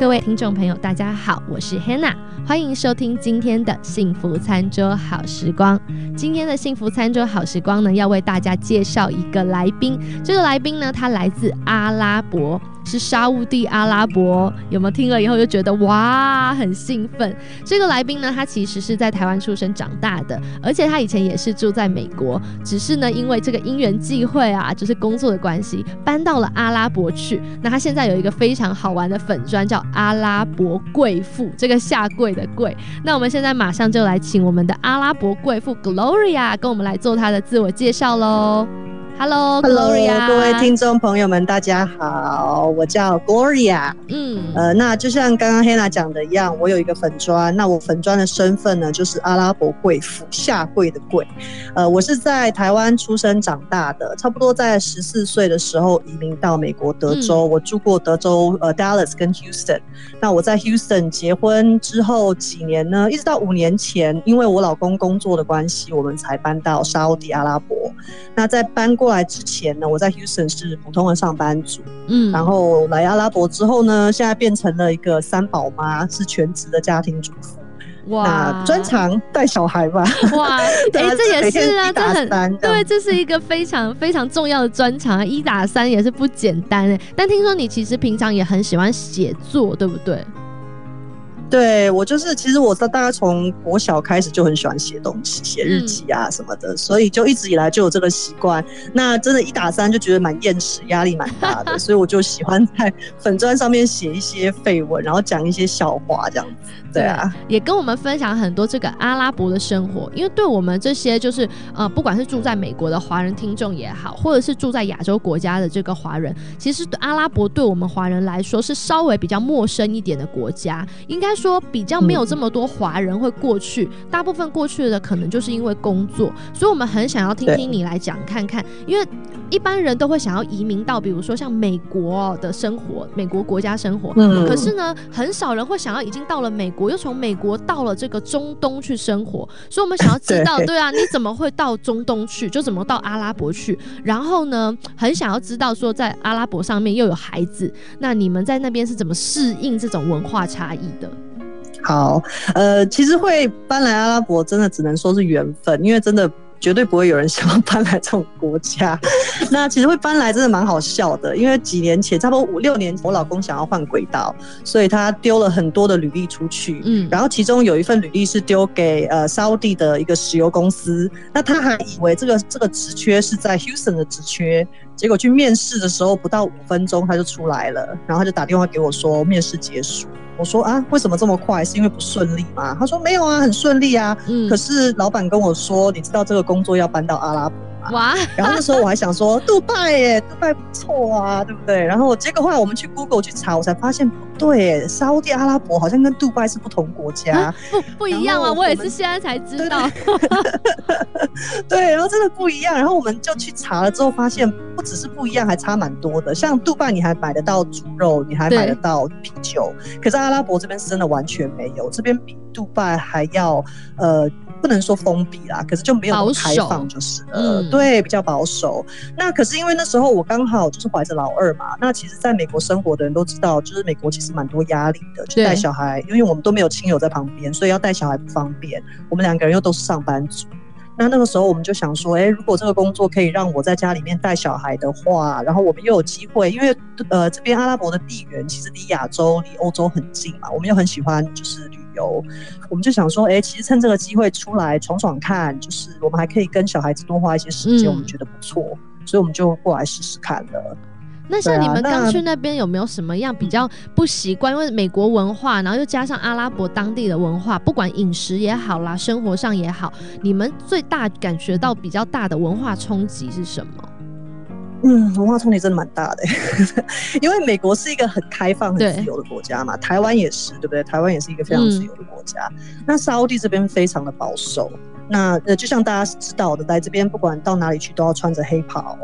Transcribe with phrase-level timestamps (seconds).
[0.00, 2.14] 各位听众朋友，大家好，我是 Hannah，
[2.46, 5.78] 欢迎收听今天的幸福餐桌好时光。
[6.16, 10.00] 今天的幸福餐桌好时光呢，要为大家介绍一个来宾。
[10.24, 12.58] 这个来宾呢，他来自阿拉伯。
[12.82, 17.36] 是沙乌地阿拉伯，有没有听了以后就觉得哇很兴奋？
[17.62, 27.40] 这个来宾呢，他其实是在台湾出生长大的，而且他以前也是住在美国，只是呢因为这个因缘际会啊，就是工作的关系，搬到了阿拉伯去。
[27.62, 32.76] 那他现在有一个非常好玩的粉砖，叫阿拉伯贵妇，这个下跪的跪。
[33.04, 38.66] 那我们现在马上就来请我们的阿拉伯贵妇 Gloria 跟我们来做她的自我介绍喽。
[39.20, 43.92] Hello，Gloria，各位听众朋友们，大家好，我叫 Gloria。
[44.08, 51.28] 嗯，呃，那就像刚刚 Hannah 讲的一样，我有一个粉砖，那我粉砖的身份呢，就是阿拉伯贵妇，下跪的跪。
[51.74, 59.82] 呃，我是在台湾出生长大的，差不多在十四岁的时候移民到美国德州，我住过德州呃 Dallas 跟 Houston。
[60.18, 67.76] 那我在 Houston 结婚之后几年呢，一直到五年前，因为我老公工作的关系，我们才搬到沙地阿拉伯。
[68.34, 77.56] 那在搬过来之前呢，我在 Houston 是普通的上班族，嗯，然后来阿拉伯之后呢，现在变成了一个三宝妈，是全职的家庭主妇。
[78.06, 80.02] 哇，专长带小孩吧？
[80.32, 80.56] 哇，
[80.94, 87.00] 哎，这也是啊，这很对，这是一个非常非常重要的专长，一打三也是不简单哎。
[87.14, 90.24] 但听说你其实平常也很喜欢写作，对不对？
[91.50, 98.64] 对我就是，其实我大概从国小开始就很喜欢写东西，写日记啊什么的，所以就一直以来就有这个习惯。
[98.92, 106.72] 那真的，一打三就觉得蛮厌世，压力蛮大的， 所以我就喜欢在粉砖上面写一些废文，然后讲一些笑话这样子。
[106.92, 121.39] 对啊，也跟我们分享很多这个阿拉伯的生活，因为对我们这些就是呃，不管是住在美国的华人听众也好，或者是住在亚洲国家的这个华人，其实阿拉伯对我们华人来说是稍微比较陌生一点的国家，应该。
[121.40, 129.06] 说比较没有这么多华人会过去，大部分过去的可能就是因为工作，所以我们很想要听听你来讲看看，因为
[129.48, 140.80] 一般人都会想要移民到，比如说像美国的生活，美国国家生活，嗯，可是呢，很少人会想要已经到了美国，又从美国到了这个中东去生活，所以我们想要知道， 对。
[140.80, 151.10] 啊，你怎么会到中东去，就怎么到阿拉伯去，然后呢，很想要知道说在阿拉伯上面又有孩子，那你们在那边是怎么适应这种文化差异的？
[151.82, 152.22] 好，
[152.54, 156.30] 呃，其实会搬来阿拉伯，真的只能说是缘分，因为真的
[156.60, 158.98] 绝对不会有人 想要搬来这种国家。
[159.50, 180.06] 那其实会搬来真的蛮好笑的，因为几年前，差不多五六年，我老公想要换轨道，所以他丢了很多的履历出去，嗯，然后其中有一份履历是丢给呃沙地的一个石油公司，那他还以为这个这个职缺是在 Houston 的职缺，结果去面试的时候不到五分钟他就出来了，然后他就打电话给我说面试结束。
[180.36, 181.64] 我说啊，为什么这么快？
[181.64, 182.76] 是因为不顺利吗？
[182.78, 184.16] 他说没有啊，很顺利啊。
[184.26, 187.90] 嗯，可是老板跟我说，你知道这个工作要搬到阿拉伯吗？
[187.92, 188.14] 哇！
[188.36, 191.82] 然后那时候我还想说，杜拜耶，杜拜不错啊，对不对？
[191.84, 194.16] 然后结果后来我们去 Google 去查，我才发现不。
[194.40, 198.50] 对，沙地阿拉伯好像跟杜拜是不同国家， 不不一样啊！
[198.50, 199.86] 我也是现在才知道。
[201.68, 202.74] 对，然后真的不一样。
[202.74, 206.34] 然后我们就去查了之后，发现不只是不一样，还差蛮多的。
[206.34, 211.90] 像杜拜，你还买得到猪肉，你还买得到啤酒，可是阿拉伯这边是真的完全没有。
[211.90, 213.64] 这边比杜拜还要
[213.96, 214.30] 呃。
[214.62, 218.84] 不能说封闭啦，可是就没有开放，就是呃，对，比较保守。
[219.16, 228.82] 那可是因为那时候我刚好就是怀着老二嘛，那其实在美国生活的人都知道，就是美国其实蛮多压力的，就带小孩，因为我们都没有亲友在旁边，所以要带小孩不方便。
[229.08, 230.46] 我们两个人又都是上班族，
[230.98, 236.76] 那那个时候我们就想说，哎，如果这个工作可以让我在家里面带小孩的话，然后我们又有机会，因为
[237.08, 241.79] 呃这边阿拉伯的地缘其实离亚洲、离欧洲很近嘛，我们又很喜欢就是旅。
[242.00, 242.24] 有，
[242.70, 248.62] 我们就想说，哎，其实趁这个机会出来闯闯看，就是我们还可以跟小孩子多花一些时间，我们觉得不错，
[249.04, 250.76] 所以我们就过来试试看了。
[251.28, 254.52] 那像你们刚去那边有没有什么样比较不习惯？
[254.52, 259.92] 因为美国文化，然后又加上阿拉伯当地的文化，不管饮食也好啦，生活上也好，
[260.22, 263.88] 你们最大感觉到比较大的文化冲击是什么？
[264.82, 266.24] 嗯，文化冲击真的蛮大的，
[267.20, 270.82] 因为美国是一个很开放、很自由的国家嘛，台湾也是，对不对？
[270.82, 272.50] 台湾也是一个非常自由的国家。
[272.86, 274.70] 那沙地这边非常的保守，
[275.08, 278.98] 那呃，就像大家知道的，来这边不管到哪里去都要穿着黑袍，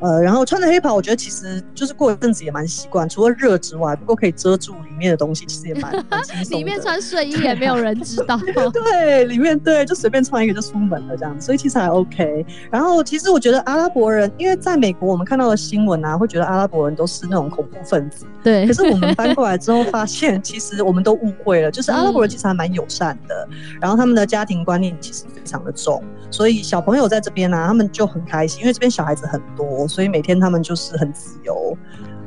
[0.00, 4.88] 呃，然后穿着黑袍，我觉得其实就是过一阵子也蛮习惯，除了热之外，不过可以遮住里。
[4.98, 5.92] 面的东西，其实也蛮
[6.50, 8.36] 里面穿睡衣也没有人知道。
[8.72, 12.44] 对，里面对，就随便穿一个就出门了这样子，所以其实还 OK。
[12.68, 18.26] 然后其实我觉得阿拉伯人，因为在美国我们看到的新闻啊，会觉得阿拉伯人都是那种恐怖分子。
[18.42, 18.66] 对。
[18.66, 23.48] 可是我们搬过来之后 发现，其实我们都误会了，就是阿拉伯人其实还蛮友善的，
[23.80, 31.76] 然后他们的家庭观念其实非常的重，所以小朋友在这边呢，他们就很开心，因为这边小孩子很多，所以每天他们就是很自由。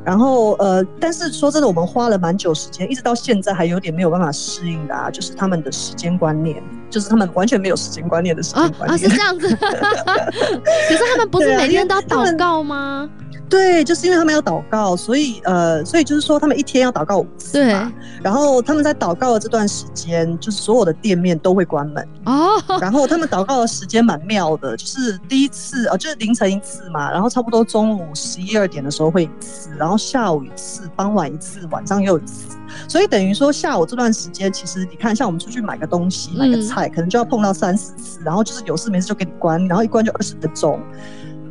[0.04, 6.60] 然后呃，但是说真的，我们花了蛮久时间，一直到现在还有点没有办法适应的啊，就是他们的时间观念，
[6.92, 9.48] 就是他们完全没有时间观念的时间观念啊，是这样子。
[9.56, 13.08] 可是他们不是每天都要祷告吗？
[13.48, 17.52] 对，就是因为他们要祷告，所以呃，所以就是说他们一天要祷告五次。
[17.52, 17.74] 对。
[18.22, 22.62] 然后他们在祷告的这段时间，就是所有的店面都会关门哦。
[22.80, 32.56] 然后他们祷告的时间蛮妙的，就是第一次呃，就是凌晨一次嘛，然后差不多中午十一二点的时候会一次，然后下午一次，傍晚一次，晚上又一次。
[32.88, 40.80] 所以等于说下午这段时间，其实你看，像我们出去买个东西、买个菜，可能就要碰到三四次，然后就是有事没事就给你关，然后一关就二十分钟。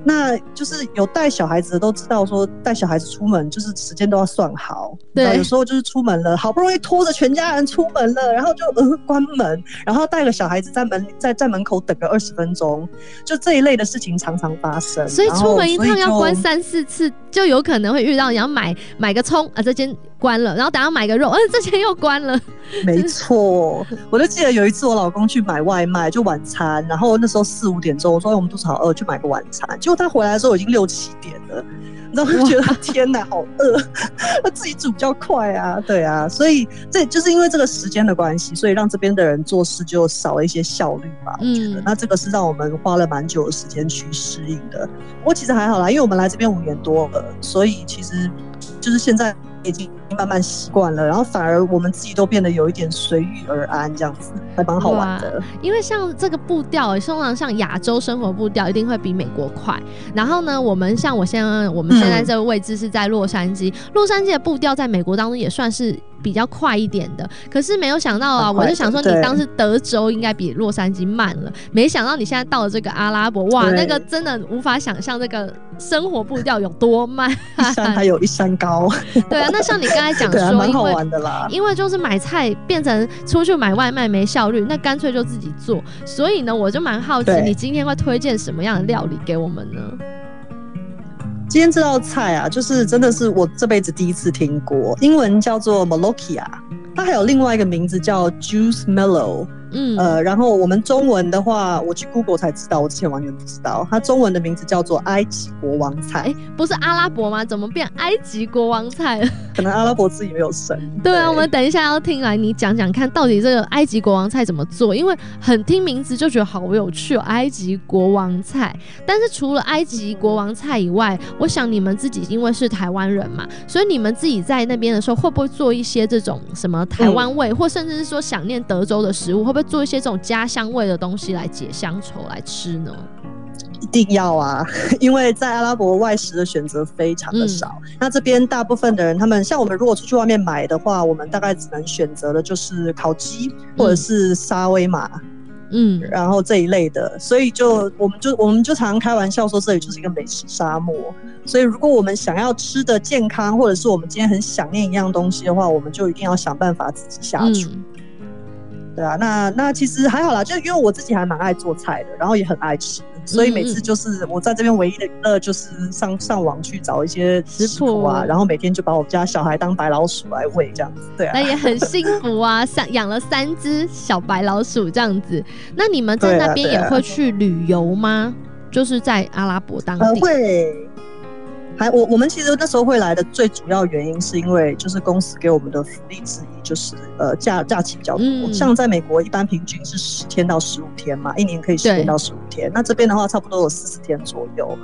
[0.04, 4.98] 那就是有带小孩子的都知道，说带小孩子出门就是时间都要算好。
[5.14, 12.90] 对，有时候就是出门了，好不容易拖着全家人出门了，然后就呃关门，然后带个小孩子在门在在门口等个二十分钟，
[13.24, 15.08] 就这一类的事情常常发生。
[15.08, 22.40] 所以出门一趟要关三四次，就有可能会遇到你要买买个葱啊，这间关了，然后等下买个肉，嗯，这间又关了。
[22.86, 29.96] 没错，我就记得有一次我老公去买外卖，就晚餐，然后那时候四五点钟，我说我们肚子好饿，去买个晚餐，结果。
[29.96, 31.64] 他回来的时候已经六七点了，
[32.14, 33.78] 然后就觉得天哪，好饿，
[34.42, 41.36] 他自己煮比较快啊，对啊，所以这就是因为这个时间的关系，所以让这边的人做事就少了一些效率吧。
[41.40, 44.88] 我觉得，那这个是让我们花了蛮久的时间去适应的。
[45.20, 48.32] 不过其实还好啦，因为我们来这边五年多了，所以其实
[48.80, 49.36] 就是现在。
[49.64, 55.42] 已经慢慢习惯了，然后反而我们自己都变得有一点随遇而安，这样子还蛮好玩的。
[55.62, 59.80] 因为像这个步调，通常像亚洲生活步调一定会比美国快。
[60.14, 65.98] 然后呢，我们像我现在我们现在这个位置是在洛杉矶，洛杉矶的步调在美国当中也算是。
[66.22, 68.52] 比较快一点的，可是没有想到啊！
[68.52, 77.32] 我就想说，你当时德州应该比洛杉矶慢了，没想到你现在到了这个阿拉伯，哇，那个真的无法想象这个生活步调有多慢。
[77.32, 78.90] 一山还有一山高。
[79.30, 81.48] 对啊，那像你刚才讲说，蛮好玩的啦。
[81.50, 85.84] 因为就是买菜变成出去买外卖没效率，那干脆就自己做。
[86.06, 89.82] 所以呢，我就蛮好奇，你今天会推荐什么样的料理给我们呢？
[91.52, 96.46] 今天这道菜啊，就是真的是我这辈子第一次听过，英文叫做 Molokia，
[96.96, 99.46] 它还有另外一个名字叫 Juice Mellow。
[99.72, 107.44] 嗯呃，然后我们中文的话，我去 Google 才知道，我之前完全不知道，它中文的名字叫做埃及国王菜，不是阿拉伯吗？
[107.46, 109.28] 怎么变埃及国王菜了？
[109.56, 110.80] 可能阿拉伯自己没有神。
[111.04, 118.76] 对啊，我们等一下要听来你讲讲看到底这个埃及国王菜怎么做，因为很听名字就觉得好有趣哦，埃及国王菜。
[119.06, 129.61] 但是除了埃及国王菜以外，我想你们自己因为是台湾人嘛，所以你们自己在那边的时候会不会做一些这种什么台湾味，或甚至是说想念德州的食物，会不会？
[129.64, 132.94] 做一些这种家乡味的东西来解乡愁来吃呢？
[133.82, 134.64] 一定要啊，
[135.00, 137.76] 因为在阿拉伯外食的选择非常的少。
[138.00, 145.10] 那这边大部分的人，他们像我们如果出去外面买的话，我们大概只能选择的就是烤鸡或者是沙威玛，
[145.72, 147.18] 嗯，然后这一类的。
[147.18, 150.96] 所以就我们就我们就常常开玩笑说，这里就是一个美食沙漠。
[151.44, 157.72] 所以如果我们想要吃的健康，或者是我们今天很想念一样东西的话，我们就一定要想办法自己下厨。
[159.02, 171.02] 对啊，那那其实还好啦，就因为我自己还蛮爱做菜的，然后也很爱吃，所以每次就是我在这边唯一的娱乐就是上上网去找一些食谱啊，然后每天就把我们家小孩当白老鼠来喂这样子。
[171.18, 175.44] 对啊，那也很幸福啊，像养了三只小白老鼠这样子。
[175.76, 178.32] 那你们在那边也会去旅游吗？
[178.70, 180.88] 就是在阿拉伯当地会。
[181.78, 194.78] 还我我们其实那时候会来的最主要原因是因为就是公司给我们的福利之一就是呃假假期比较多，像在美国一般平均是十天到十五天嘛，一年可以十天到十五天，那这边的话差不多有四十天左右，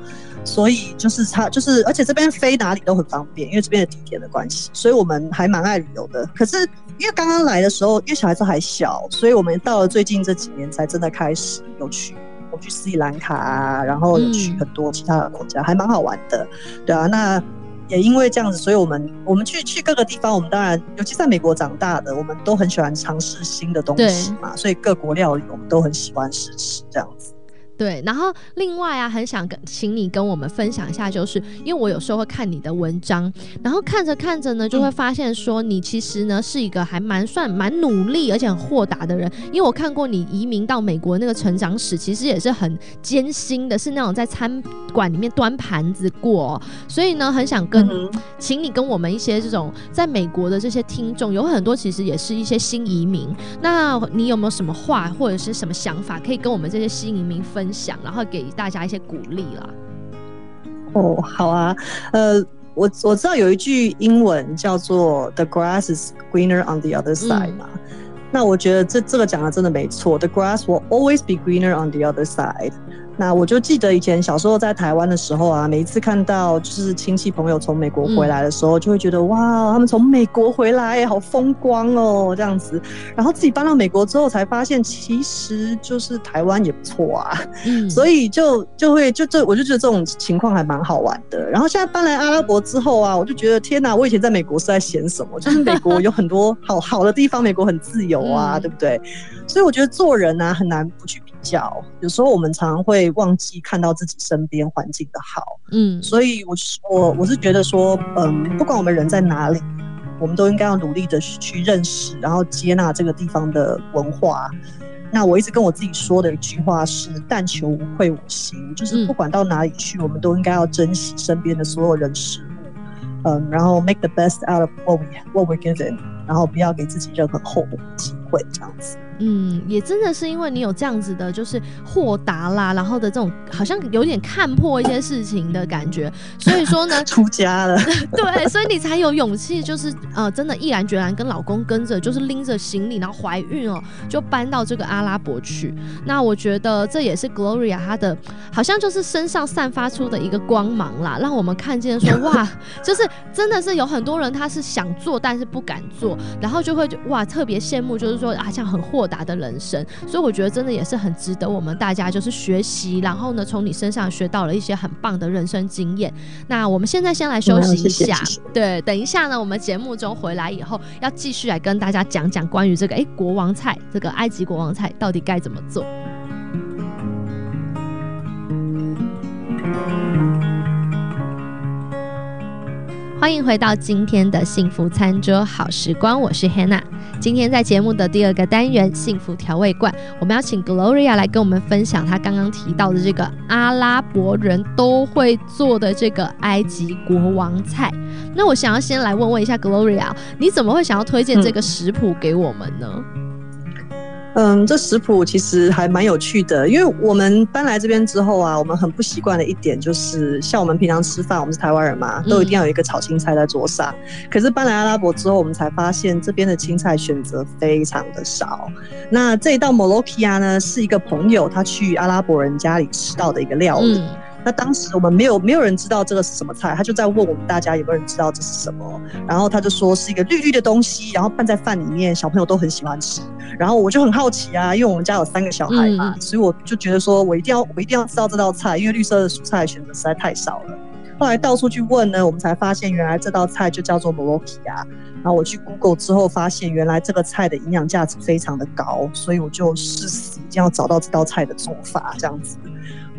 [0.44, 6.25] 所以就是差就是而且这边飞哪里都很方便，因为这边的地铁的关系，所以我们还蛮爱旅游的。
[6.36, 6.58] 可是
[6.98, 12.15] 因为刚刚来的时候，因为小孩子还小，所以我们到了最近这几年才真的开始有去。
[12.59, 16.47] 去斯里兰卡啊，然后去很多其他的国家，还蛮好玩的，
[16.85, 17.07] 对啊。
[17.07, 17.41] 那
[17.87, 27.33] 也因为这样子，所以我们我们去去各个地方，我们当然，尤其在美国长大的，我们都很喜欢尝试新的东西嘛，所以各国料理我们都很喜欢试吃这样子。
[27.77, 33.31] 对，然后另外啊，很想跟请你跟我们分享一下，就是因为我有时候会看你的文章，
[33.62, 39.31] 然后看着看着呢，就会发现说你其实呢是一个还蛮算蛮努力而且很豁达的人。
[39.51, 44.60] 因为我看过你移民到美国那个成长史，其实也是很艰辛的，是那种在餐
[44.91, 46.60] 馆里面端盘子过。
[46.88, 47.88] 所以呢，很想跟
[48.39, 53.29] 请你跟我们一些这种在美国的这些听众，有很多其实也是一些新移民。
[53.62, 57.66] 那你有没有什么话或者是什么想法，可以跟我们这些新移民分？
[57.67, 59.69] 分享，然后给大家一些鼓励啦。
[60.93, 61.75] 哦，好啊，
[62.13, 62.41] 呃，
[62.74, 67.67] 我我知道有一句英文叫做 “the grass is greener on the other side” 嘛，
[68.31, 72.71] 那我觉得这这个讲的真的没错，“the grass will always be greener on the other side”。
[73.17, 82.79] 那我就记得以前小时候在台湾的时候啊，每一次看到就是亲戚朋友从美国回来的时候，就会觉得哇，他们从美国回来好风光哦，这样子。
[83.15, 87.41] 然后自己搬到美国之后，才发现其实就是台湾也不错啊。
[87.65, 91.50] 嗯，所以就就会就这，我就觉得这种情况还蛮好玩的。
[91.50, 95.39] 然后现在搬来阿拉伯之后啊，我就觉得天哪，我以前在美国是在嫌什么？
[95.39, 99.01] 就是美国有很多好 好的地方，美国很自由啊，对不对？
[99.47, 101.31] 所以我觉得做人啊，很难不去比。
[101.39, 101.71] 较
[102.01, 106.55] 有时候我们常常会忘记看到自己身边环境的好，嗯，所以我
[106.89, 109.61] 我我是觉得说，嗯，不管我们人在哪里，
[110.19, 114.49] 我们都应该要努力的去认识，然后接纳这个地方的文化。
[115.09, 125.97] 那我一直跟我自己说的一句话是“但求无愧我心”，就是不管到哪里去，我们都应该要珍惜身边的所有人事物，嗯，然后 make the best out of what we what we given，
[126.27, 128.97] 然后不要给自己任何后悔的机会，这样子。
[129.19, 137.77] 嗯，也真的是因为你有这样子的，就是豁达啦，然后的这种好像有点看破一些事情的感觉，所以说呢， 出家了，
[138.15, 145.74] 对，所以你才有勇气，就是呃，真的毅然决然跟老公跟着，就是拎着行李，然后怀孕哦，就搬到这个阿拉伯去。
[146.05, 148.15] 那我觉得这也是 Gloria 她的，
[148.51, 152.47] 好像就是身上散发出的一个光芒啦，让我们看见说哇，
[152.83, 153.01] 就是
[153.33, 159.06] 真的是有很多人他是想做但是不敢做，然后就会哇特别羡慕，就是说啊，像很豁。
[159.07, 166.13] 达的人生，所以我觉得真的也是很值得我们大家就是学习，然后呢，从你身上学到了一些很棒的人生经验。
[166.47, 168.19] 那我们现在先来休息一下，
[168.53, 175.85] 对，等一下呢，我们节目中回来以后，要继续来跟大家讲讲关于这个哎国王菜，这个埃及国王菜到底该怎么做。
[183.19, 186.83] 欢迎回到今天的幸福餐桌好时光，我是 Hannah。
[187.19, 197.91] 今天在节目的第二个单元幸福调味罐，我们要请 Gloria 来跟我们分享她刚刚提到的这个阿拉伯人都会做的这个埃及国王菜。
[198.36, 202.88] 那我想要先来问问一下 Gloria，你怎么会想要推荐这个食谱给我们呢？
[203.15, 203.26] 嗯，
[204.67, 213.93] 这食谱其实还蛮有趣的，因为我们搬来这边之后啊，我们很不习惯的一点就是，像我们平常吃饭，我们是台湾人嘛，都一定要有一个炒青菜在桌上。
[214.29, 218.69] 可是搬来阿拉伯之后，我们才发现这边的青菜选择非常的少。
[219.10, 224.03] 那这一道 molokia 呢，是一个朋友他去阿拉伯人家里吃到的一个料理。
[224.48, 233.20] 那当时我们没有没有人知道这个是什么菜，他就在问我们大家有没有人知道这是什么，然后他就说是一个绿绿的东西，然后拌在饭里面，小朋友都很喜欢吃。
[233.60, 240.77] 然后我就很好奇啊，因为我们家有三个小孩嘛，所以我就觉得说我一定要我一定要知道这道菜，因为绿色的蔬菜选择实在太少了。
[241.20, 244.77] 后来到处去问呢，我们才发现原来这道菜就叫做 molokia。
[245.24, 252.56] 然后我去 Google 之后发现，原来这个菜的营养价值非常的高，所以我就誓死一定要找到这道菜的做法，这样子。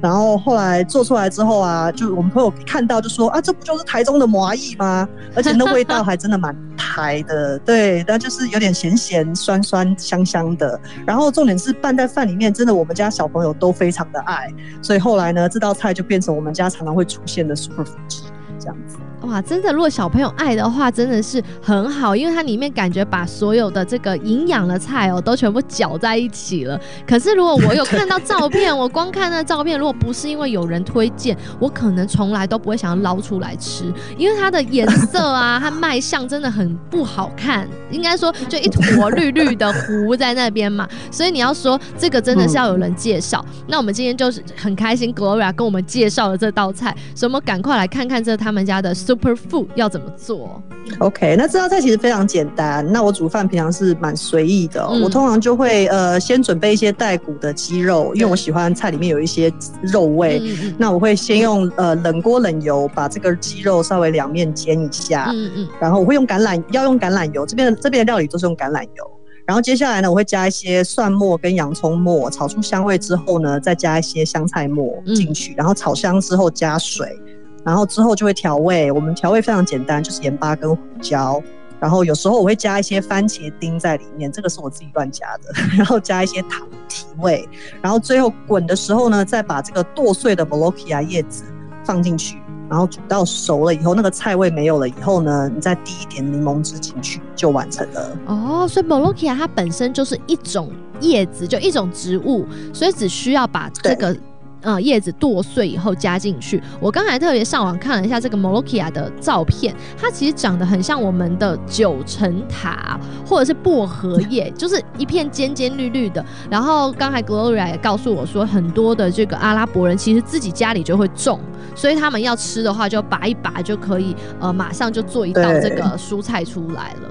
[0.00, 5.08] 然后后来做出来之后啊，就我们朋友看到就说啊，这不就是台中的麻意吗？
[5.34, 10.80] 而且那味道还真的蛮台的，对，但就是有点咸咸酸酸香香的。
[11.06, 18.20] 然后重点是拌在饭里面，真的我们家小朋友都非常的爱，所以后来呢，这道菜就变成我们家常常会出现的 super food
[18.58, 18.98] 这样子。
[19.22, 26.80] 哇，真的，如果小朋友爱的话，真的是很好，因为它里面感觉把所有的这个营养的菜哦，都全部搅在一起了。
[27.04, 40.88] 可是如果我有看到照片，我光看那照片，如果不是因为有人推荐，我可能从来都不会想要捞出来吃，因为它的颜色啊它卖相真的很不好看，应该说就一坨绿绿的糊在那边嘛。
[41.10, 48.94] 所以你要说这个真的是要有人介绍，那我们今天就是很开心，Gloria 跟我们介绍了这道菜，所以我们赶快来看看这他们家的。
[49.08, 50.62] Super food 要怎么做
[50.98, 52.86] ？OK，那这道菜其实非常简单。
[52.92, 59.50] 那我煮饭平常是蛮随意的，我通常就会呃先准备一些带骨的鸡肉，因为我喜欢菜里面有一些
[59.80, 60.42] 肉味。
[60.76, 69.10] 那我会先用呃冷锅冷油把这个鸡肉稍微两面煎一下，嗯嗯，然后我会用橄榄要用橄榄油，这边这边的料理都是用橄榄油。
[69.46, 77.18] 然后接下来呢，我会加一些蒜末跟洋葱末，炒出香味之后呢，再加一些香菜末进去，然后炒香之后加水，
[77.64, 78.90] 然后之后就会调味。
[78.90, 81.42] 我们调味非常简单，就是盐巴跟胡椒。
[81.80, 85.52] 然后有时候我会加一些番茄丁在里面，这个是我自己乱加的。
[85.76, 87.48] 然后加一些糖提味。
[87.80, 91.44] 然后最后滚的时候呢，再把这个剁碎的 molokia 叶子
[91.84, 92.36] 放进去。
[92.68, 98.18] 然后煮到熟了以后，那个菜味没有了以后呢，你再滴一点柠檬汁进去，就完成了。
[98.26, 104.14] 哦，所以 molokia 它本身就是一种叶子，就一种植物，所以只需要把这个。
[104.60, 106.62] 呃，叶子剁碎以后加进去。
[106.80, 116.24] 我刚才特别上网看了一下这个 molokia 的照片，它其实长得很像我们的九层塔或者是薄荷叶， 就是一片尖尖绿绿的。
[116.50, 121.38] 然后刚才 Gloria 也告诉我说，很多的这个阿拉伯人其实自己家里就会种，
[121.74, 127.08] 所以他们要吃的话就拔一拔就可以，呃，马上就做一道这个蔬菜出来了。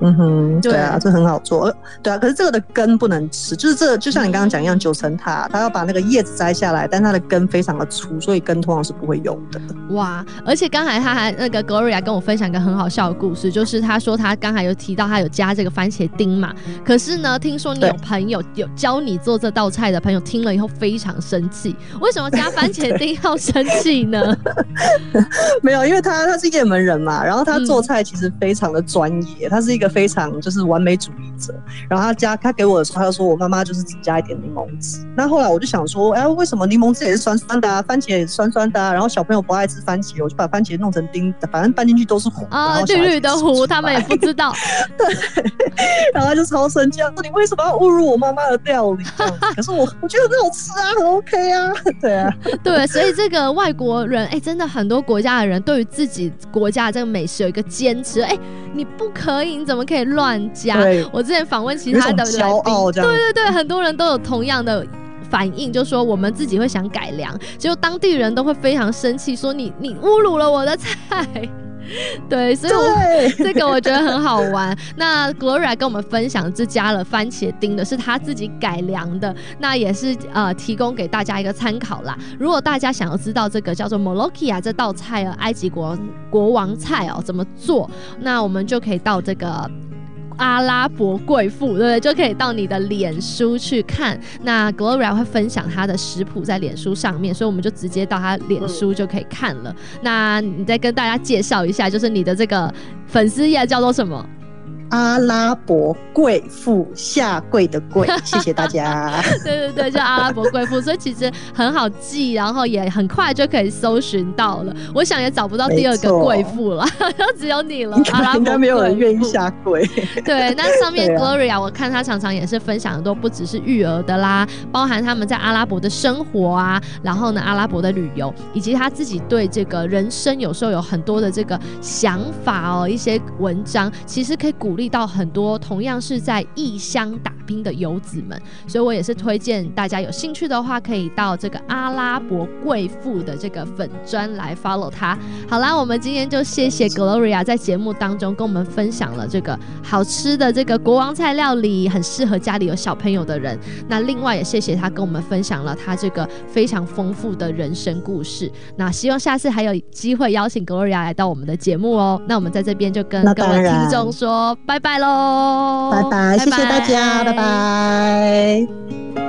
[0.00, 2.18] 嗯哼，对啊，这很好做，对啊。
[2.18, 9.60] 可是这个的根不能吃，就是这就像你刚刚讲一样，九层塔，它要把那个叶子摘下来，但它的根非常的粗，所以根通常是不会用的。
[9.90, 10.24] 哇！
[10.44, 16.52] 而且刚才他还那个 Gloria 跟我分享一个很好笑的故事，就是他说他刚才有提到他有加这个番茄丁嘛，
[16.84, 24.36] 可是呢，听说你有朋友有教你做这道菜的朋友听了以后非常生气，为什么加番茄丁要生气呢？
[25.62, 29.83] 没有，因为他他是也门人嘛，然后他做菜其实非常的专业，他是一个。
[29.88, 31.54] 非常就是完美主义者，
[31.88, 35.04] 然后他加他给我的时候，他就说我妈妈就是只加一点柠檬汁。
[35.16, 44.52] 那后来我就想说，哎，为什么柠檬汁也是酸酸的，啊，番茄也是酸酸的，啊，然后小朋友不爱吃番茄，我就把番茄弄成丁，反正拌进去都是糊啊，绿绿的糊，他们也不知道。
[44.98, 45.06] 对，
[46.12, 49.04] 然后他就超生气，说你为什么要侮辱我妈妈的料理？
[49.54, 58.38] 可是我我觉得很好吃啊，很 OK 啊，对啊， 对，所以这个外国人，哎，真的很多国家的人对于自己国家的这个美食有一个坚持，哎，
[58.74, 59.84] 你不可以，你怎么？
[59.84, 60.76] 可以乱加。
[61.12, 64.86] 我之前访问其他的骄傲，对对对，很多人都有同样的
[65.30, 71.26] 反应，就说我们自己会想改良，结果当地人都会非常生气，说你你侮辱了我的菜。
[72.28, 74.76] 对，所以 这个我觉得很好玩。
[74.96, 82.16] 那 Gloria 跟我们分享，这加了番茄丁的是他自己改良的，那也是呃提供给大家一个参考啦。
[82.38, 85.98] 如果大家想要知道这个叫做 Molokia 这道菜啊，埃及国
[86.30, 89.70] 国王菜哦怎么做，那我们就可以到这个。
[90.36, 92.00] 阿拉伯贵妇，对不对？
[92.00, 94.18] 就可以到你的脸书去看。
[94.42, 99.74] 那 Gloria 会分享她的食谱在脸书上面，所以我们就直接到她脸书就可以看了。
[100.02, 102.72] 那你再跟大家介绍一下，就是你的这个
[103.06, 104.24] 粉丝页叫做什么？
[104.90, 109.22] 阿拉伯贵妇下跪的跪， 谢谢大家。
[109.42, 114.74] 对对对，叫阿拉伯贵妇，所以其实很好记，然后也很快就可以搜寻到了。
[114.94, 116.86] 我想也找不到第二个贵妇了，
[117.38, 117.96] 只有你了。
[118.12, 119.84] 阿拉伯没有人愿意下跪。
[120.24, 134.73] 对，那上面 Gloria，我看她常常也是分享的都不只是育儿的啦，包含他们在阿拉伯的生活啊，然后呢阿拉伯的旅游，以及他自己对这个人生有时候有很多的这个想法哦，一些文章其实可以鼓。
[134.74, 145.18] 鼓励到很多同样是在异乡打拼的游子们，所以我也是推荐大家有兴趣的话，可以到这个阿拉伯贵妇的这个粉砖来 follow 他。
[145.48, 153.58] 好啦，我们今天就谢谢 Gloria 在节目当中跟我们分享了这个好吃的这个国王菜料理，很适合家里有小朋友的人。
[153.88, 158.50] 那另外也谢谢他跟我们分享了他这个非常丰富的人生故事。
[158.76, 162.20] 那希望下次还有机会邀请 Gloria 来到我们的节目哦。
[162.26, 164.56] 那我们在这边就跟各位听众说。
[164.66, 165.90] 拜拜喽！
[165.92, 169.23] 拜拜，谢谢大家，拜拜。